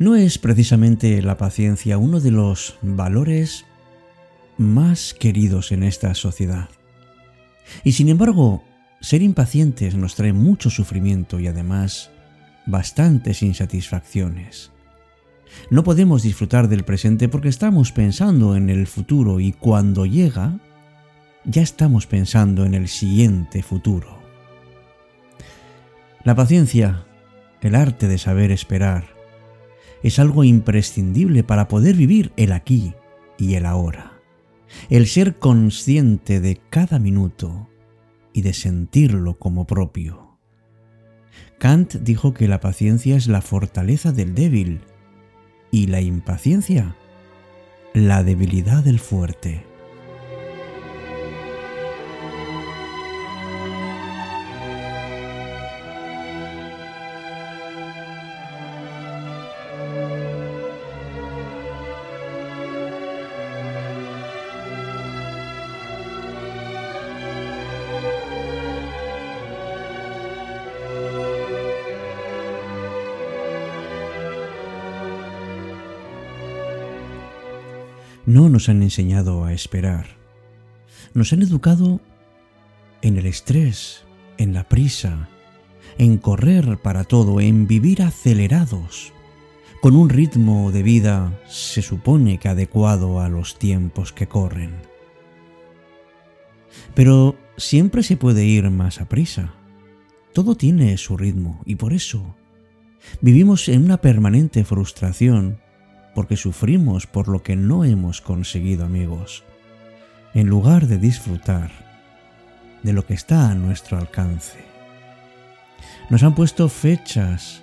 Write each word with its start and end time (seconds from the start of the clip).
No 0.00 0.16
es 0.16 0.38
precisamente 0.38 1.20
la 1.20 1.36
paciencia 1.36 1.98
uno 1.98 2.20
de 2.20 2.30
los 2.30 2.78
valores 2.80 3.66
más 4.56 5.12
queridos 5.12 5.72
en 5.72 5.82
esta 5.82 6.14
sociedad. 6.14 6.70
Y 7.84 7.92
sin 7.92 8.08
embargo, 8.08 8.64
ser 9.02 9.20
impacientes 9.20 9.96
nos 9.96 10.14
trae 10.14 10.32
mucho 10.32 10.70
sufrimiento 10.70 11.38
y 11.38 11.48
además 11.48 12.10
bastantes 12.64 13.42
insatisfacciones. 13.42 14.70
No 15.68 15.84
podemos 15.84 16.22
disfrutar 16.22 16.68
del 16.68 16.84
presente 16.84 17.28
porque 17.28 17.50
estamos 17.50 17.92
pensando 17.92 18.56
en 18.56 18.70
el 18.70 18.86
futuro 18.86 19.38
y 19.38 19.52
cuando 19.52 20.06
llega, 20.06 20.58
ya 21.44 21.60
estamos 21.60 22.06
pensando 22.06 22.64
en 22.64 22.72
el 22.72 22.88
siguiente 22.88 23.62
futuro. 23.62 24.18
La 26.24 26.34
paciencia, 26.34 27.04
el 27.60 27.74
arte 27.74 28.08
de 28.08 28.16
saber 28.16 28.50
esperar, 28.50 29.19
es 30.02 30.18
algo 30.18 30.44
imprescindible 30.44 31.42
para 31.44 31.68
poder 31.68 31.96
vivir 31.96 32.32
el 32.36 32.52
aquí 32.52 32.94
y 33.38 33.54
el 33.54 33.66
ahora. 33.66 34.12
El 34.88 35.06
ser 35.06 35.36
consciente 35.36 36.40
de 36.40 36.60
cada 36.70 36.98
minuto 36.98 37.68
y 38.32 38.42
de 38.42 38.52
sentirlo 38.52 39.38
como 39.38 39.66
propio. 39.66 40.38
Kant 41.58 41.94
dijo 41.96 42.34
que 42.34 42.48
la 42.48 42.60
paciencia 42.60 43.16
es 43.16 43.26
la 43.26 43.42
fortaleza 43.42 44.12
del 44.12 44.34
débil 44.34 44.80
y 45.70 45.88
la 45.88 46.00
impaciencia 46.00 46.96
la 47.92 48.22
debilidad 48.22 48.84
del 48.84 49.00
fuerte. 49.00 49.64
No 78.30 78.48
nos 78.48 78.68
han 78.68 78.82
enseñado 78.82 79.44
a 79.44 79.52
esperar. 79.52 80.06
Nos 81.14 81.32
han 81.32 81.42
educado 81.42 82.00
en 83.02 83.18
el 83.18 83.26
estrés, 83.26 84.04
en 84.38 84.54
la 84.54 84.68
prisa, 84.68 85.28
en 85.98 86.16
correr 86.16 86.78
para 86.78 87.02
todo, 87.02 87.40
en 87.40 87.66
vivir 87.66 88.02
acelerados, 88.02 89.12
con 89.82 89.96
un 89.96 90.08
ritmo 90.08 90.70
de 90.70 90.84
vida 90.84 91.40
se 91.48 91.82
supone 91.82 92.38
que 92.38 92.48
adecuado 92.48 93.20
a 93.20 93.28
los 93.28 93.58
tiempos 93.58 94.12
que 94.12 94.28
corren. 94.28 94.76
Pero 96.94 97.36
siempre 97.56 98.04
se 98.04 98.16
puede 98.16 98.44
ir 98.44 98.70
más 98.70 99.00
a 99.00 99.08
prisa. 99.08 99.54
Todo 100.32 100.54
tiene 100.54 100.96
su 100.98 101.16
ritmo 101.16 101.62
y 101.64 101.74
por 101.74 101.92
eso 101.92 102.36
vivimos 103.20 103.68
en 103.68 103.84
una 103.84 104.00
permanente 104.00 104.62
frustración 104.64 105.58
porque 106.20 106.36
sufrimos 106.36 107.06
por 107.06 107.28
lo 107.28 107.42
que 107.42 107.56
no 107.56 107.82
hemos 107.82 108.20
conseguido 108.20 108.84
amigos, 108.84 109.42
en 110.34 110.48
lugar 110.48 110.86
de 110.86 110.98
disfrutar 110.98 111.70
de 112.82 112.92
lo 112.92 113.06
que 113.06 113.14
está 113.14 113.50
a 113.50 113.54
nuestro 113.54 113.96
alcance. 113.96 114.58
Nos 116.10 116.22
han 116.22 116.34
puesto 116.34 116.68
fechas, 116.68 117.62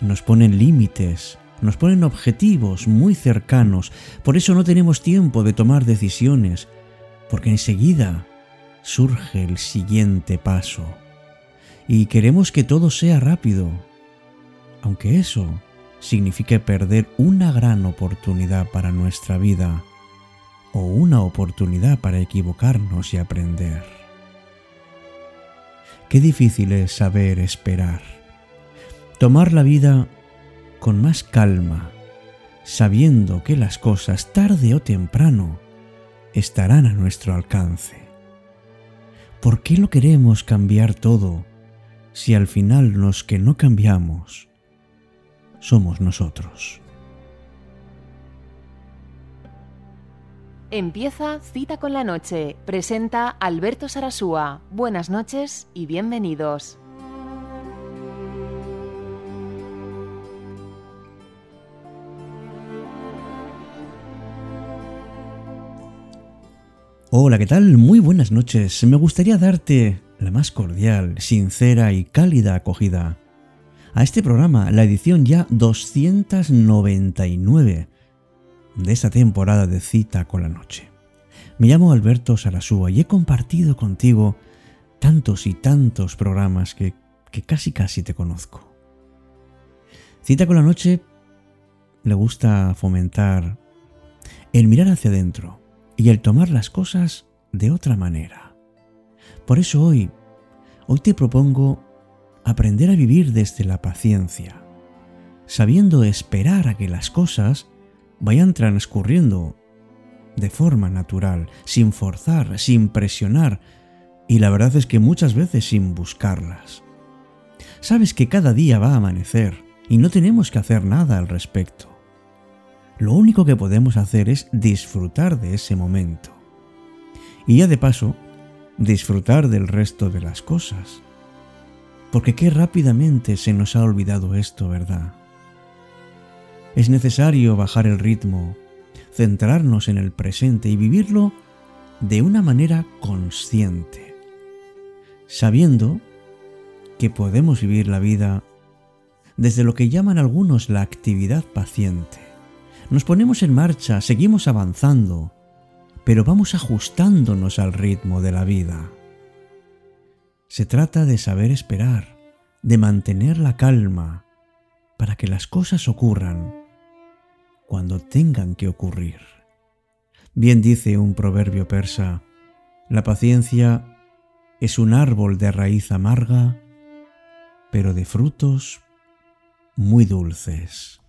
nos 0.00 0.22
ponen 0.22 0.58
límites, 0.58 1.38
nos 1.60 1.76
ponen 1.76 2.02
objetivos 2.02 2.88
muy 2.88 3.14
cercanos, 3.14 3.92
por 4.24 4.36
eso 4.36 4.56
no 4.56 4.64
tenemos 4.64 5.00
tiempo 5.00 5.44
de 5.44 5.52
tomar 5.52 5.84
decisiones, 5.84 6.66
porque 7.30 7.50
enseguida 7.50 8.26
surge 8.82 9.44
el 9.44 9.56
siguiente 9.56 10.36
paso. 10.36 10.84
Y 11.86 12.06
queremos 12.06 12.50
que 12.50 12.64
todo 12.64 12.90
sea 12.90 13.20
rápido, 13.20 13.70
aunque 14.82 15.20
eso 15.20 15.62
signifique 16.02 16.58
perder 16.58 17.08
una 17.16 17.52
gran 17.52 17.86
oportunidad 17.86 18.68
para 18.68 18.90
nuestra 18.90 19.38
vida 19.38 19.84
o 20.72 20.80
una 20.80 21.22
oportunidad 21.22 21.98
para 21.98 22.18
equivocarnos 22.18 23.14
y 23.14 23.18
aprender. 23.18 23.84
Qué 26.08 26.20
difícil 26.20 26.72
es 26.72 26.92
saber 26.92 27.38
esperar, 27.38 28.02
tomar 29.18 29.52
la 29.52 29.62
vida 29.62 30.08
con 30.80 31.00
más 31.00 31.22
calma, 31.22 31.90
sabiendo 32.64 33.44
que 33.44 33.56
las 33.56 33.78
cosas 33.78 34.32
tarde 34.32 34.74
o 34.74 34.80
temprano 34.80 35.60
estarán 36.34 36.86
a 36.86 36.92
nuestro 36.92 37.34
alcance. 37.34 37.96
¿Por 39.40 39.62
qué 39.62 39.76
lo 39.76 39.88
queremos 39.88 40.42
cambiar 40.42 40.94
todo 40.94 41.44
si 42.12 42.34
al 42.34 42.48
final 42.48 42.88
los 42.88 43.24
que 43.24 43.38
no 43.38 43.56
cambiamos 43.56 44.51
somos 45.62 46.00
nosotros. 46.00 46.80
Empieza 50.70 51.38
Cita 51.40 51.76
con 51.76 51.92
la 51.92 52.02
Noche. 52.02 52.56
Presenta 52.66 53.28
Alberto 53.28 53.88
Sarasúa. 53.88 54.60
Buenas 54.70 55.08
noches 55.08 55.68
y 55.72 55.86
bienvenidos. 55.86 56.78
Hola, 67.10 67.38
¿qué 67.38 67.46
tal? 67.46 67.76
Muy 67.76 68.00
buenas 68.00 68.32
noches. 68.32 68.82
Me 68.84 68.96
gustaría 68.96 69.36
darte 69.36 70.00
la 70.18 70.30
más 70.30 70.50
cordial, 70.50 71.14
sincera 71.18 71.92
y 71.92 72.04
cálida 72.04 72.54
acogida 72.54 73.18
a 73.94 74.02
este 74.02 74.22
programa, 74.22 74.70
la 74.70 74.84
edición 74.84 75.26
ya 75.26 75.46
299 75.50 77.88
de 78.76 78.92
esta 78.92 79.10
temporada 79.10 79.66
de 79.66 79.80
Cita 79.80 80.24
con 80.24 80.40
la 80.42 80.48
Noche. 80.48 80.88
Me 81.58 81.68
llamo 81.68 81.92
Alberto 81.92 82.38
Sarasúa 82.38 82.90
y 82.90 83.00
he 83.00 83.04
compartido 83.04 83.76
contigo 83.76 84.36
tantos 84.98 85.46
y 85.46 85.52
tantos 85.52 86.16
programas 86.16 86.74
que, 86.74 86.94
que 87.30 87.42
casi 87.42 87.72
casi 87.72 88.02
te 88.02 88.14
conozco. 88.14 88.72
Cita 90.22 90.46
con 90.46 90.56
la 90.56 90.62
Noche 90.62 91.02
le 92.02 92.14
gusta 92.14 92.74
fomentar 92.74 93.58
el 94.54 94.68
mirar 94.68 94.88
hacia 94.88 95.10
adentro 95.10 95.60
y 95.98 96.08
el 96.08 96.20
tomar 96.20 96.48
las 96.48 96.70
cosas 96.70 97.26
de 97.52 97.70
otra 97.70 97.94
manera. 97.96 98.56
Por 99.46 99.58
eso 99.58 99.82
hoy, 99.82 100.10
hoy 100.86 101.00
te 101.00 101.12
propongo 101.12 101.91
aprender 102.44 102.90
a 102.90 102.96
vivir 102.96 103.32
desde 103.32 103.64
la 103.64 103.80
paciencia, 103.82 104.62
sabiendo 105.46 106.02
esperar 106.02 106.68
a 106.68 106.74
que 106.74 106.88
las 106.88 107.10
cosas 107.10 107.68
vayan 108.20 108.54
transcurriendo 108.54 109.56
de 110.36 110.50
forma 110.50 110.88
natural, 110.88 111.48
sin 111.64 111.92
forzar, 111.92 112.58
sin 112.58 112.88
presionar, 112.88 113.60
y 114.28 114.38
la 114.38 114.50
verdad 114.50 114.76
es 114.76 114.86
que 114.86 114.98
muchas 114.98 115.34
veces 115.34 115.68
sin 115.68 115.94
buscarlas. 115.94 116.82
Sabes 117.80 118.14
que 118.14 118.28
cada 118.28 118.54
día 118.54 118.78
va 118.78 118.92
a 118.92 118.96
amanecer 118.96 119.62
y 119.88 119.98
no 119.98 120.08
tenemos 120.10 120.50
que 120.50 120.58
hacer 120.58 120.84
nada 120.84 121.18
al 121.18 121.28
respecto. 121.28 121.88
Lo 122.98 123.12
único 123.12 123.44
que 123.44 123.56
podemos 123.56 123.96
hacer 123.96 124.28
es 124.28 124.48
disfrutar 124.52 125.40
de 125.40 125.54
ese 125.54 125.76
momento. 125.76 126.30
Y 127.46 127.58
ya 127.58 127.66
de 127.66 127.76
paso, 127.76 128.14
disfrutar 128.78 129.48
del 129.48 129.66
resto 129.68 130.08
de 130.10 130.20
las 130.20 130.42
cosas 130.42 131.02
porque 132.12 132.34
qué 132.34 132.50
rápidamente 132.50 133.38
se 133.38 133.54
nos 133.54 133.74
ha 133.74 133.82
olvidado 133.82 134.34
esto, 134.34 134.68
¿verdad? 134.68 135.14
Es 136.76 136.90
necesario 136.90 137.56
bajar 137.56 137.86
el 137.86 137.98
ritmo, 137.98 138.54
centrarnos 139.12 139.88
en 139.88 139.96
el 139.96 140.12
presente 140.12 140.68
y 140.68 140.76
vivirlo 140.76 141.32
de 142.00 142.20
una 142.20 142.42
manera 142.42 142.84
consciente, 143.00 144.14
sabiendo 145.26 146.00
que 146.98 147.08
podemos 147.08 147.62
vivir 147.62 147.88
la 147.88 147.98
vida 147.98 148.44
desde 149.38 149.64
lo 149.64 149.74
que 149.74 149.88
llaman 149.88 150.18
algunos 150.18 150.68
la 150.68 150.82
actividad 150.82 151.44
paciente. 151.44 152.18
Nos 152.90 153.04
ponemos 153.04 153.42
en 153.42 153.54
marcha, 153.54 154.02
seguimos 154.02 154.48
avanzando, 154.48 155.32
pero 156.04 156.24
vamos 156.24 156.54
ajustándonos 156.54 157.58
al 157.58 157.72
ritmo 157.72 158.20
de 158.20 158.32
la 158.32 158.44
vida. 158.44 158.90
Se 160.54 160.66
trata 160.66 161.06
de 161.06 161.16
saber 161.16 161.50
esperar, 161.50 162.14
de 162.60 162.76
mantener 162.76 163.38
la 163.38 163.56
calma 163.56 164.26
para 164.98 165.16
que 165.16 165.26
las 165.26 165.46
cosas 165.46 165.88
ocurran 165.88 166.54
cuando 167.66 168.00
tengan 168.00 168.54
que 168.54 168.68
ocurrir. 168.68 169.20
Bien 170.34 170.60
dice 170.60 170.98
un 170.98 171.14
proverbio 171.14 171.68
persa, 171.68 172.22
la 172.90 173.02
paciencia 173.02 173.96
es 174.60 174.78
un 174.78 174.92
árbol 174.92 175.38
de 175.38 175.52
raíz 175.52 175.90
amarga, 175.90 176.60
pero 177.70 177.94
de 177.94 178.04
frutos 178.04 178.82
muy 179.74 180.04
dulces. 180.04 181.01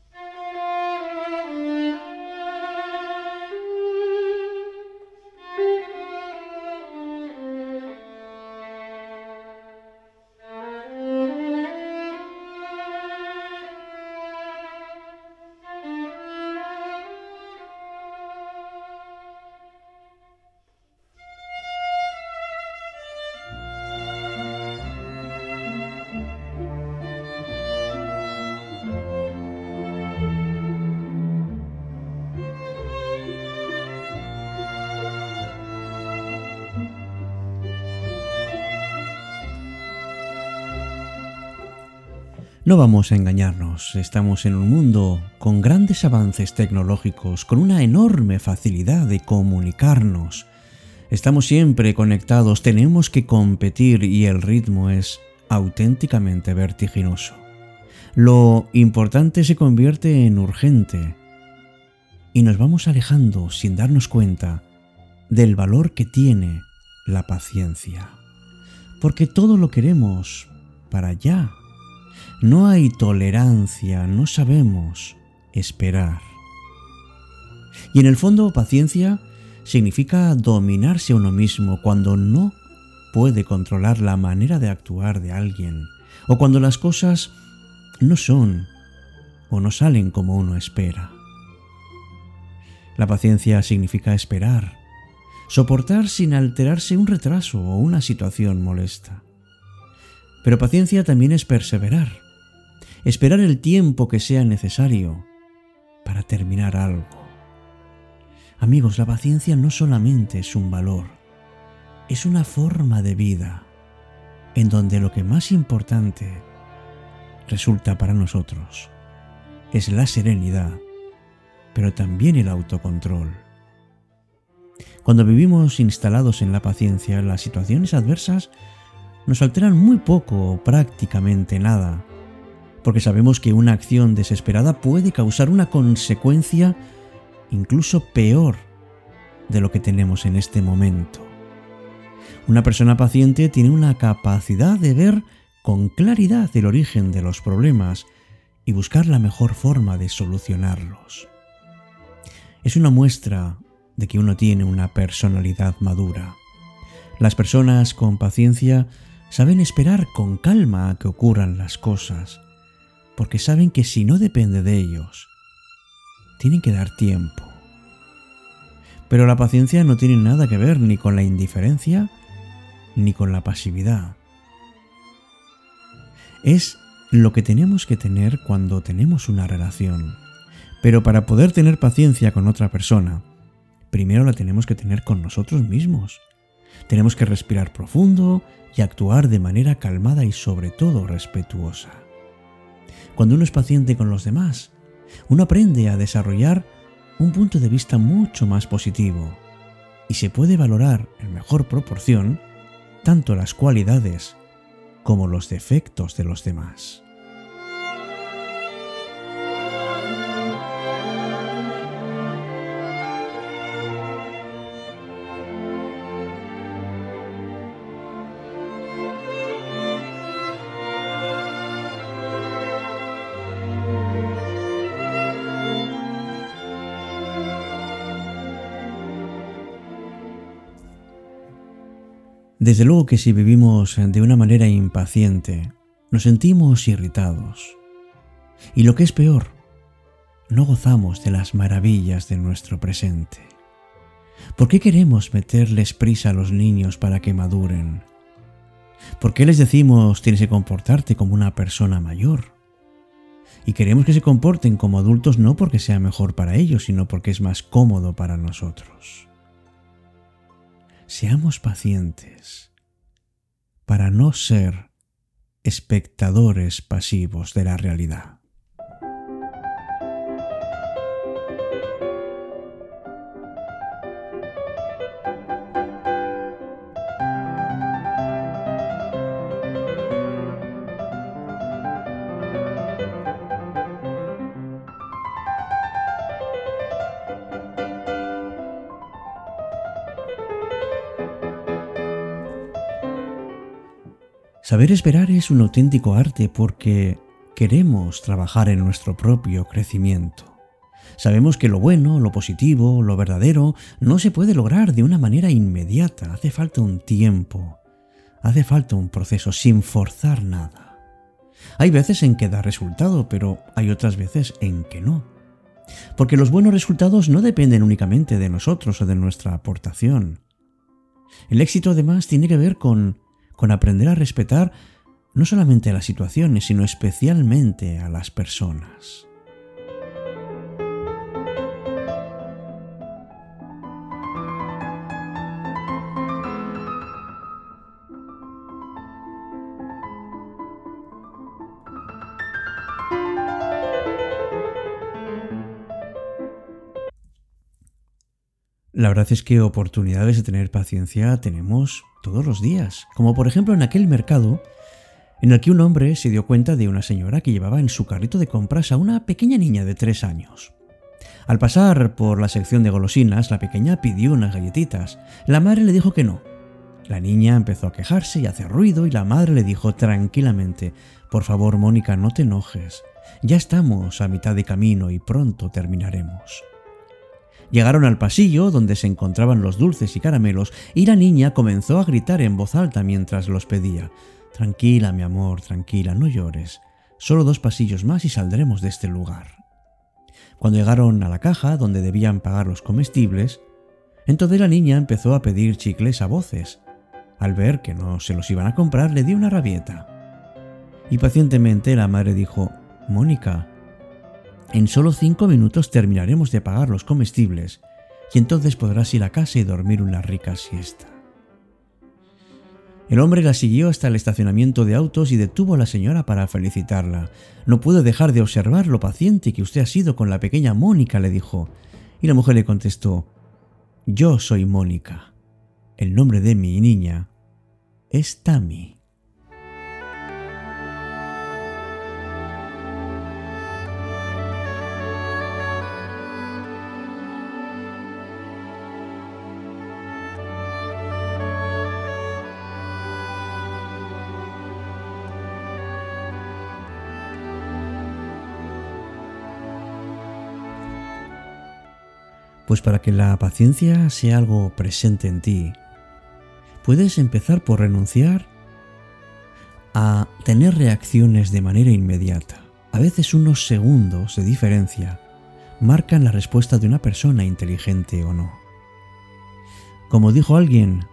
No 42.65 42.77
vamos 42.77 43.11
a 43.11 43.17
engañarnos, 43.17 43.93
estamos 43.95 44.45
en 44.45 44.55
un 44.55 44.69
mundo 44.69 45.21
con 45.37 45.59
grandes 45.59 46.05
avances 46.05 46.53
tecnológicos, 46.53 47.43
con 47.43 47.59
una 47.59 47.83
enorme 47.83 48.39
facilidad 48.39 49.05
de 49.05 49.19
comunicarnos. 49.19 50.45
Estamos 51.09 51.45
siempre 51.45 51.93
conectados, 51.93 52.61
tenemos 52.61 53.09
que 53.09 53.25
competir 53.25 54.05
y 54.05 54.27
el 54.27 54.41
ritmo 54.41 54.89
es 54.89 55.19
auténticamente 55.49 56.53
vertiginoso. 56.53 57.35
Lo 58.15 58.69
importante 58.71 59.43
se 59.43 59.57
convierte 59.57 60.25
en 60.25 60.39
urgente 60.39 61.17
y 62.31 62.43
nos 62.43 62.57
vamos 62.57 62.87
alejando 62.87 63.49
sin 63.49 63.75
darnos 63.75 64.07
cuenta 64.07 64.63
del 65.29 65.57
valor 65.57 65.91
que 65.91 66.05
tiene 66.05 66.61
la 67.07 67.23
paciencia. 67.23 68.09
Porque 69.01 69.27
todo 69.27 69.57
lo 69.57 69.69
queremos 69.69 70.47
para 70.89 71.09
allá 71.09 71.51
no 72.43 72.67
hay 72.67 72.89
tolerancia, 72.89 74.05
no 74.05 74.27
sabemos 74.27 75.15
esperar. 75.53 76.19
Y 77.93 78.01
en 78.01 78.05
el 78.05 78.17
fondo, 78.17 78.51
paciencia 78.51 79.21
significa 79.63 80.35
dominarse 80.35 81.13
a 81.13 81.15
uno 81.15 81.31
mismo 81.31 81.81
cuando 81.81 82.17
no 82.17 82.51
puede 83.13 83.45
controlar 83.45 84.01
la 84.01 84.17
manera 84.17 84.59
de 84.59 84.67
actuar 84.67 85.21
de 85.21 85.31
alguien, 85.31 85.85
o 86.27 86.37
cuando 86.37 86.59
las 86.59 86.77
cosas 86.77 87.31
no 88.01 88.17
son 88.17 88.67
o 89.49 89.61
no 89.61 89.71
salen 89.71 90.11
como 90.11 90.35
uno 90.35 90.57
espera. 90.57 91.11
La 92.97 93.07
paciencia 93.07 93.63
significa 93.63 94.13
esperar, 94.13 94.79
soportar 95.47 96.09
sin 96.09 96.33
alterarse 96.33 96.97
un 96.97 97.07
retraso 97.07 97.61
o 97.61 97.77
una 97.77 98.01
situación 98.01 98.61
molesta. 98.65 99.23
Pero 100.43 100.57
paciencia 100.57 101.05
también 101.05 101.31
es 101.31 101.45
perseverar, 101.45 102.22
esperar 103.03 103.41
el 103.41 103.59
tiempo 103.59 104.07
que 104.07 104.19
sea 104.19 104.45
necesario 104.45 105.25
para 106.05 106.23
terminar 106.23 106.77
algo. 106.77 107.05
Amigos, 108.59 108.97
la 108.97 109.05
paciencia 109.05 109.57
no 109.57 109.69
solamente 109.69 110.39
es 110.39 110.55
un 110.55 110.71
valor, 110.71 111.07
es 112.07 112.25
una 112.25 112.45
forma 112.45 113.01
de 113.01 113.15
vida 113.15 113.63
en 114.55 114.69
donde 114.69 115.01
lo 115.01 115.11
que 115.11 115.23
más 115.23 115.51
importante 115.51 116.31
resulta 117.49 117.97
para 117.97 118.13
nosotros 118.13 118.89
es 119.73 119.89
la 119.89 120.07
serenidad, 120.07 120.71
pero 121.73 121.93
también 121.93 122.37
el 122.37 122.47
autocontrol. 122.47 123.35
Cuando 125.03 125.25
vivimos 125.25 125.81
instalados 125.81 126.41
en 126.41 126.53
la 126.53 126.61
paciencia, 126.61 127.21
las 127.21 127.41
situaciones 127.41 127.93
adversas 127.93 128.49
nos 129.27 129.41
alteran 129.41 129.75
muy 129.75 129.97
poco 129.97 130.51
o 130.51 130.63
prácticamente 130.63 131.59
nada 131.59 132.05
porque 132.83 132.99
sabemos 132.99 133.39
que 133.39 133.53
una 133.53 133.73
acción 133.73 134.13
desesperada 134.13 134.81
puede 134.81 135.11
causar 135.11 135.49
una 135.49 135.69
consecuencia 135.69 136.75
incluso 137.49 138.01
peor 138.13 138.57
de 139.49 139.61
lo 139.61 139.71
que 139.71 139.79
tenemos 139.79 140.25
en 140.25 140.35
este 140.35 140.61
momento. 140.61 141.25
Una 142.47 142.63
persona 142.63 142.97
paciente 142.97 143.49
tiene 143.49 143.69
una 143.69 143.97
capacidad 143.97 144.77
de 144.77 144.93
ver 144.93 145.23
con 145.61 145.89
claridad 145.89 146.49
el 146.55 146.65
origen 146.65 147.11
de 147.11 147.21
los 147.21 147.41
problemas 147.41 148.05
y 148.65 148.73
buscar 148.73 149.05
la 149.05 149.19
mejor 149.19 149.53
forma 149.53 149.97
de 149.97 150.09
solucionarlos. 150.09 151.27
Es 152.63 152.75
una 152.75 152.89
muestra 152.89 153.57
de 153.95 154.07
que 154.07 154.19
uno 154.19 154.35
tiene 154.35 154.63
una 154.63 154.93
personalidad 154.93 155.75
madura. 155.79 156.35
Las 157.19 157.35
personas 157.35 157.93
con 157.93 158.17
paciencia 158.17 158.87
saben 159.29 159.59
esperar 159.59 160.07
con 160.13 160.37
calma 160.37 160.89
a 160.89 160.95
que 160.95 161.07
ocurran 161.07 161.57
las 161.57 161.77
cosas 161.77 162.41
porque 163.15 163.39
saben 163.39 163.71
que 163.71 163.83
si 163.83 164.05
no 164.05 164.17
depende 164.17 164.63
de 164.63 164.77
ellos, 164.77 165.27
tienen 166.39 166.61
que 166.61 166.71
dar 166.71 166.95
tiempo. 166.95 167.43
Pero 169.09 169.27
la 169.27 169.35
paciencia 169.35 169.83
no 169.83 169.97
tiene 169.97 170.17
nada 170.17 170.47
que 170.47 170.57
ver 170.57 170.79
ni 170.79 170.97
con 170.97 171.15
la 171.15 171.23
indiferencia 171.23 172.09
ni 172.95 173.13
con 173.13 173.31
la 173.31 173.43
pasividad. 173.43 174.15
Es 176.43 176.77
lo 177.11 177.31
que 177.31 177.43
tenemos 177.43 177.85
que 177.85 177.95
tener 177.95 178.39
cuando 178.45 178.81
tenemos 178.81 179.29
una 179.29 179.47
relación. 179.47 180.15
Pero 180.81 181.03
para 181.03 181.25
poder 181.25 181.51
tener 181.51 181.79
paciencia 181.79 182.33
con 182.33 182.47
otra 182.47 182.69
persona, 182.71 183.21
primero 183.89 184.25
la 184.25 184.33
tenemos 184.33 184.65
que 184.65 184.75
tener 184.75 185.03
con 185.03 185.21
nosotros 185.21 185.61
mismos. 185.61 186.19
Tenemos 186.89 187.15
que 187.15 187.25
respirar 187.25 187.71
profundo 187.71 188.43
y 188.75 188.81
actuar 188.81 189.29
de 189.29 189.39
manera 189.39 189.75
calmada 189.75 190.25
y 190.25 190.31
sobre 190.31 190.71
todo 190.71 191.07
respetuosa. 191.07 192.02
Cuando 193.15 193.35
uno 193.35 193.43
es 193.43 193.51
paciente 193.51 193.95
con 193.95 194.09
los 194.09 194.23
demás, 194.23 194.71
uno 195.29 195.43
aprende 195.43 195.89
a 195.89 195.97
desarrollar 195.97 196.65
un 197.19 197.31
punto 197.31 197.59
de 197.59 197.69
vista 197.69 197.97
mucho 197.97 198.47
más 198.47 198.67
positivo 198.67 199.35
y 200.09 200.15
se 200.15 200.29
puede 200.29 200.57
valorar 200.57 201.07
en 201.19 201.33
mejor 201.33 201.67
proporción 201.67 202.39
tanto 203.03 203.35
las 203.35 203.53
cualidades 203.53 204.35
como 205.03 205.27
los 205.27 205.49
defectos 205.49 206.17
de 206.17 206.23
los 206.23 206.43
demás. 206.43 207.03
Desde 232.63 232.85
luego 232.85 233.05
que 233.05 233.17
si 233.17 233.33
vivimos 233.33 233.97
de 233.97 234.21
una 234.21 234.37
manera 234.37 234.69
impaciente, 234.69 235.73
nos 236.11 236.23
sentimos 236.23 236.87
irritados. 236.87 237.75
Y 238.73 238.83
lo 238.83 238.95
que 238.95 239.03
es 239.03 239.11
peor, 239.11 239.47
no 240.47 240.63
gozamos 240.63 241.25
de 241.25 241.31
las 241.31 241.55
maravillas 241.55 242.29
de 242.29 242.37
nuestro 242.37 242.79
presente. 242.79 243.39
¿Por 244.55 244.69
qué 244.69 244.79
queremos 244.79 245.33
meterles 245.33 245.93
prisa 245.93 246.29
a 246.29 246.33
los 246.33 246.53
niños 246.53 246.97
para 246.97 247.19
que 247.19 247.33
maduren? 247.33 248.01
¿Por 249.19 249.33
qué 249.33 249.45
les 249.45 249.57
decimos 249.57 250.21
tienes 250.21 250.39
que 250.39 250.47
comportarte 250.47 251.17
como 251.17 251.33
una 251.33 251.55
persona 251.55 251.99
mayor? 251.99 252.53
Y 253.65 253.73
queremos 253.73 254.05
que 254.05 254.13
se 254.13 254.21
comporten 254.21 254.77
como 254.77 254.99
adultos 254.99 255.37
no 255.37 255.57
porque 255.57 255.79
sea 255.79 255.99
mejor 255.99 256.33
para 256.33 256.55
ellos, 256.55 256.85
sino 256.85 257.09
porque 257.09 257.29
es 257.29 257.41
más 257.41 257.61
cómodo 257.61 258.15
para 258.15 258.37
nosotros 258.37 259.27
seamos 261.07 261.59
pacientes 261.59 262.71
para 263.85 264.11
no 264.11 264.33
ser 264.33 264.91
espectadores 265.63 266.81
pasivos 266.81 267.53
de 267.53 267.63
la 267.63 267.77
realidad. 267.77 268.42
Saber 294.65 294.93
esperar 294.93 295.29
es 295.29 295.51
un 295.51 295.59
auténtico 295.59 296.13
arte 296.15 296.47
porque 296.47 297.19
queremos 297.53 298.21
trabajar 298.21 298.69
en 298.69 298.79
nuestro 298.79 299.17
propio 299.17 299.65
crecimiento. 299.65 300.57
Sabemos 301.17 301.57
que 301.57 301.67
lo 301.67 301.81
bueno, 301.81 302.21
lo 302.21 302.31
positivo, 302.31 303.01
lo 303.01 303.17
verdadero 303.17 303.75
no 303.99 304.19
se 304.19 304.31
puede 304.31 304.53
lograr 304.53 304.93
de 304.93 305.03
una 305.03 305.17
manera 305.17 305.51
inmediata, 305.51 306.31
hace 306.31 306.49
falta 306.49 306.79
un 306.79 307.01
tiempo, 307.01 307.77
hace 308.41 308.63
falta 308.63 308.95
un 308.95 309.09
proceso 309.09 309.51
sin 309.51 309.83
forzar 309.83 310.43
nada. 310.43 310.97
Hay 311.77 311.91
veces 311.91 312.23
en 312.23 312.37
que 312.37 312.47
da 312.47 312.61
resultado, 312.61 313.27
pero 313.27 313.59
hay 313.75 313.89
otras 313.89 314.15
veces 314.15 314.53
en 314.61 314.85
que 314.85 315.01
no. 315.01 315.25
Porque 316.15 316.37
los 316.37 316.51
buenos 316.51 316.71
resultados 316.71 317.27
no 317.27 317.41
dependen 317.41 317.83
únicamente 317.83 318.39
de 318.39 318.47
nosotros 318.47 319.01
o 319.01 319.05
de 319.05 319.15
nuestra 319.15 319.55
aportación. 319.55 320.39
El 321.49 321.59
éxito 321.59 321.91
además 321.91 322.27
tiene 322.27 322.47
que 322.47 322.55
ver 322.55 322.77
con 322.77 323.22
con 323.55 323.71
aprender 323.71 324.07
a 324.09 324.15
respetar 324.15 324.71
no 325.33 325.45
solamente 325.45 325.89
a 325.89 325.93
las 325.93 326.05
situaciones, 326.05 326.65
sino 326.65 326.83
especialmente 326.83 327.99
a 327.99 328.09
las 328.09 328.29
personas. 328.29 329.27
La 348.93 349.07
verdad 349.07 349.25
es 349.31 349.41
que 349.41 349.59
oportunidades 349.59 350.37
de 350.37 350.43
tener 350.43 350.69
paciencia 350.69 351.41
tenemos 351.41 352.03
todos 352.21 352.45
los 352.45 352.61
días, 352.61 353.07
como 353.15 353.33
por 353.33 353.47
ejemplo 353.47 353.73
en 353.73 353.81
aquel 353.81 354.05
mercado 354.05 354.61
en 355.41 355.51
el 355.51 355.59
que 355.61 355.71
un 355.71 355.81
hombre 355.81 356.15
se 356.15 356.29
dio 356.29 356.45
cuenta 356.45 356.75
de 356.75 356.87
una 356.87 357.01
señora 357.01 357.41
que 357.41 357.51
llevaba 357.51 357.79
en 357.79 357.89
su 357.89 358.05
carrito 358.05 358.37
de 358.37 358.45
compras 358.45 358.91
a 358.91 358.97
una 358.97 359.25
pequeña 359.25 359.57
niña 359.57 359.83
de 359.83 359.95
tres 359.95 360.23
años. 360.23 360.73
Al 361.47 361.57
pasar 361.57 362.13
por 362.13 362.39
la 362.39 362.47
sección 362.49 362.83
de 362.83 362.91
golosinas, 362.91 363.49
la 363.49 363.57
pequeña 363.57 363.99
pidió 363.99 364.33
unas 364.33 364.53
galletitas. 364.53 365.17
La 365.47 365.59
madre 365.59 365.85
le 365.85 365.91
dijo 365.91 366.13
que 366.13 366.23
no. 366.23 366.43
La 367.07 367.19
niña 367.19 367.55
empezó 367.55 367.87
a 367.87 367.93
quejarse 367.93 368.41
y 368.41 368.45
a 368.45 368.51
hacer 368.51 368.69
ruido 368.69 369.07
y 369.07 369.11
la 369.11 369.25
madre 369.25 369.53
le 369.53 369.63
dijo 369.63 369.95
tranquilamente, 369.95 370.93
por 371.31 371.43
favor 371.43 371.79
Mónica, 371.79 372.15
no 372.15 372.29
te 372.29 372.43
enojes. 372.43 373.01
Ya 373.41 373.57
estamos 373.57 374.21
a 374.21 374.27
mitad 374.27 374.53
de 374.53 374.63
camino 374.63 375.09
y 375.09 375.17
pronto 375.17 375.71
terminaremos. 375.71 376.63
Llegaron 377.73 378.05
al 378.05 378.19
pasillo 378.19 378.69
donde 378.69 378.95
se 378.95 379.07
encontraban 379.07 379.63
los 379.63 379.79
dulces 379.79 380.15
y 380.15 380.19
caramelos 380.19 380.71
y 380.93 381.07
la 381.07 381.15
niña 381.15 381.55
comenzó 381.55 381.99
a 381.99 382.03
gritar 382.03 382.39
en 382.39 382.55
voz 382.55 382.75
alta 382.75 383.01
mientras 383.01 383.47
los 383.47 383.65
pedía. 383.65 384.11
Tranquila, 384.53 385.11
mi 385.11 385.23
amor, 385.23 385.61
tranquila, 385.61 386.13
no 386.13 386.27
llores. 386.27 386.81
Solo 387.17 387.43
dos 387.43 387.59
pasillos 387.59 388.03
más 388.05 388.25
y 388.25 388.29
saldremos 388.29 388.81
de 388.81 388.89
este 388.89 389.07
lugar. 389.07 389.65
Cuando 390.59 390.77
llegaron 390.77 391.23
a 391.23 391.29
la 391.29 391.39
caja 391.39 391.75
donde 391.75 392.03
debían 392.03 392.41
pagar 392.41 392.67
los 392.67 392.83
comestibles, 392.83 393.59
entonces 394.27 394.59
la 394.59 394.67
niña 394.67 394.97
empezó 394.97 395.33
a 395.33 395.41
pedir 395.41 395.75
chicles 395.75 396.21
a 396.21 396.27
voces. 396.27 396.79
Al 397.39 397.55
ver 397.55 397.81
que 397.81 397.95
no 397.95 398.19
se 398.19 398.35
los 398.35 398.51
iban 398.51 398.67
a 398.67 398.75
comprar, 398.75 399.09
le 399.09 399.23
dio 399.23 399.35
una 399.35 399.49
rabieta. 399.49 400.07
Y 401.09 401.17
pacientemente 401.17 401.95
la 401.95 402.07
madre 402.07 402.35
dijo, 402.35 402.69
Mónica, 403.09 403.67
en 404.73 404.87
solo 404.87 405.11
cinco 405.11 405.47
minutos 405.47 405.91
terminaremos 405.91 406.51
de 406.51 406.59
pagar 406.59 406.89
los 406.89 407.03
comestibles 407.03 407.81
y 408.33 408.39
entonces 408.39 408.75
podrás 408.75 409.13
ir 409.13 409.23
a 409.23 409.29
casa 409.29 409.59
y 409.59 409.63
dormir 409.63 410.01
una 410.01 410.21
rica 410.21 410.55
siesta. 410.55 411.05
El 413.07 413.19
hombre 413.19 413.43
la 413.43 413.53
siguió 413.53 413.89
hasta 413.89 414.07
el 414.07 414.15
estacionamiento 414.15 414.85
de 414.85 414.95
autos 414.95 415.31
y 415.31 415.37
detuvo 415.37 415.75
a 415.75 415.77
la 415.77 415.85
señora 415.85 416.25
para 416.25 416.47
felicitarla. 416.47 417.29
No 417.67 417.79
puedo 417.79 418.01
dejar 418.01 418.33
de 418.33 418.41
observar 418.41 418.87
lo 418.87 418.99
paciente 418.99 419.53
que 419.53 419.61
usted 419.61 419.81
ha 419.81 419.85
sido 419.85 420.15
con 420.15 420.31
la 420.31 420.39
pequeña 420.39 420.73
Mónica, 420.73 421.19
le 421.19 421.29
dijo. 421.29 421.69
Y 422.21 422.27
la 422.27 422.33
mujer 422.33 422.55
le 422.55 422.65
contestó, 422.65 423.27
Yo 424.07 424.39
soy 424.39 424.65
Mónica. 424.65 425.33
El 425.97 426.15
nombre 426.15 426.41
de 426.41 426.55
mi 426.55 426.81
niña 426.81 427.29
es 428.09 428.41
Tammy. 428.41 428.92
Pues 452.67 452.81
para 452.81 453.01
que 453.01 453.11
la 453.11 453.37
paciencia 453.37 454.09
sea 454.09 454.37
algo 454.37 454.69
presente 454.75 455.27
en 455.27 455.41
ti, 455.41 455.73
puedes 456.83 457.17
empezar 457.17 457.63
por 457.63 457.79
renunciar 457.79 458.47
a 459.93 460.27
tener 460.43 460.75
reacciones 460.75 461.51
de 461.51 461.61
manera 461.61 461.91
inmediata. 461.91 462.61
A 462.91 462.99
veces 462.99 463.33
unos 463.33 463.67
segundos 463.67 464.35
de 464.35 464.43
diferencia 464.43 465.19
marcan 465.79 466.23
la 466.23 466.31
respuesta 466.31 466.77
de 466.77 466.87
una 466.87 467.01
persona 467.01 467.43
inteligente 467.43 468.23
o 468.23 468.33
no. 468.33 468.51
Como 470.09 470.31
dijo 470.31 470.55
alguien, 470.55 471.05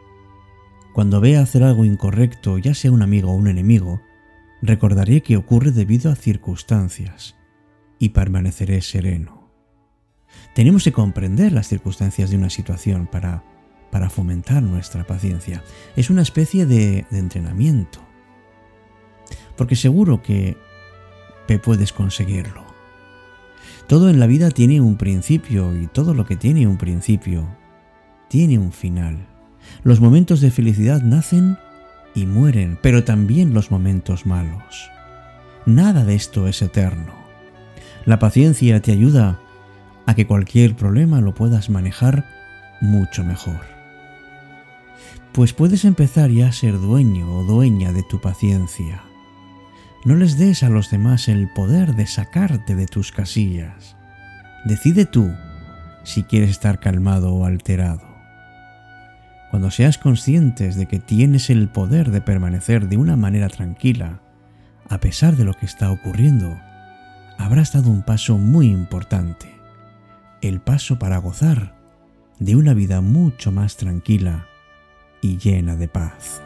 cuando 0.93 1.21
vea 1.21 1.41
hacer 1.41 1.63
algo 1.63 1.85
incorrecto, 1.85 2.59
ya 2.59 2.75
sea 2.75 2.93
un 2.93 3.03
amigo 3.03 3.31
o 3.31 3.35
un 3.35 3.49
enemigo, 3.49 4.03
recordaré 4.61 5.23
que 5.23 5.37
ocurre 5.37 5.71
debido 5.71 6.11
a 6.11 6.17
circunstancias 6.17 7.37
y 7.99 8.11
permaneceré 8.11 8.83
sereno. 8.83 9.40
Tenemos 10.55 10.85
que 10.85 10.93
comprender 10.93 11.53
las 11.53 11.69
circunstancias 11.69 12.31
de 12.31 12.37
una 12.37 12.51
situación 12.51 13.07
para, 13.07 13.45
para 13.91 14.11
fomentar 14.11 14.63
nuestra 14.63 15.05
paciencia. 15.07 15.63
Es 15.97 16.11
una 16.11 16.23
especie 16.23 16.67
de, 16.67 17.07
entrenamiento. 17.11 18.01
Porque 19.57 19.77
seguro 19.77 20.23
que 20.23 20.57
puedes 21.59 21.93
conseguirlo. 21.93 22.65
Todo 23.89 24.09
en 24.09 24.21
la 24.21 24.29
vida 24.29 24.51
tiene 24.51 24.81
un 24.81 24.97
principio 24.97 25.75
y 25.77 25.89
todo 25.89 26.15
lo 26.15 26.25
que 26.25 26.37
tiene 26.37 26.69
un 26.69 26.77
principio 26.77 27.49
tiene 28.29 28.57
un 28.57 28.71
final. 28.71 29.27
Los 29.83 30.01
momentos 30.01 30.41
de 30.41 30.53
felicidad 30.53 31.03
nacen 31.03 31.59
y 32.15 32.27
mueren, 32.27 32.79
pero 32.81 33.03
también 33.03 33.53
los 33.53 33.73
momentos 33.73 34.27
malos. 34.27 34.91
Nada 35.67 36.05
de 36.05 36.15
esto 36.15 36.47
es 36.47 36.63
eterno. 36.63 37.13
La 38.05 38.21
paciencia 38.21 38.81
te 38.81 38.93
ayuda 38.93 39.41
a 40.11 40.15
que 40.15 40.27
cualquier 40.27 40.75
problema 40.75 41.21
lo 41.21 41.35
puedas 41.35 41.71
manejar 41.71 42.25
mucho 42.81 43.23
mejor. 43.23 43.61
Pues 45.31 45.53
puedes 45.53 45.85
empezar 45.85 46.31
ya 46.31 46.49
a 46.49 46.53
ser 46.53 46.81
dueño 46.81 47.33
o 47.33 47.45
dueña 47.45 47.93
de 47.93 48.03
tu 48.03 48.21
paciencia. 48.21 49.05
No 50.05 50.17
les 50.17 50.37
des 50.37 50.65
a 50.65 50.69
los 50.69 50.91
demás 50.91 51.29
el 51.29 51.49
poder 51.53 51.95
de 51.95 52.09
sacarte 52.09 52.75
de 52.75 52.87
tus 52.87 53.13
casillas. 53.13 53.97
Decide 54.65 55.07
tú 55.07 55.33
si 56.03 56.25
quieres 56.25 56.51
estar 56.51 56.81
calmado 56.81 57.33
o 57.33 57.45
alterado. 57.45 58.03
Cuando 59.53 59.71
seas 59.71 59.97
conscientes 59.97 60.75
de 60.75 60.87
que 60.87 60.99
tienes 60.99 61.51
el 61.51 61.69
poder 61.69 62.11
de 62.11 62.21
permanecer 62.21 62.89
de 62.89 62.97
una 62.97 63.15
manera 63.15 63.49
tranquila, 63.49 64.23
a 64.89 64.99
pesar 64.99 65.37
de 65.37 65.45
lo 65.45 65.55
que 65.55 65.67
está 65.67 65.93
ocurriendo, 65.93 66.59
habrás 67.39 67.75
dado 67.75 67.91
un 67.91 68.03
paso 68.03 68.39
muy 68.39 68.73
importante 68.73 69.60
el 70.41 70.61
paso 70.61 70.99
para 70.99 71.19
gozar 71.19 71.75
de 72.39 72.57
una 72.57 72.75
vida 72.75 73.01
mucho 73.01 73.53
más 73.53 73.77
tranquila 73.77 74.47
y 75.21 75.37
llena 75.37 75.77
de 75.77 75.89
paz. 75.89 76.43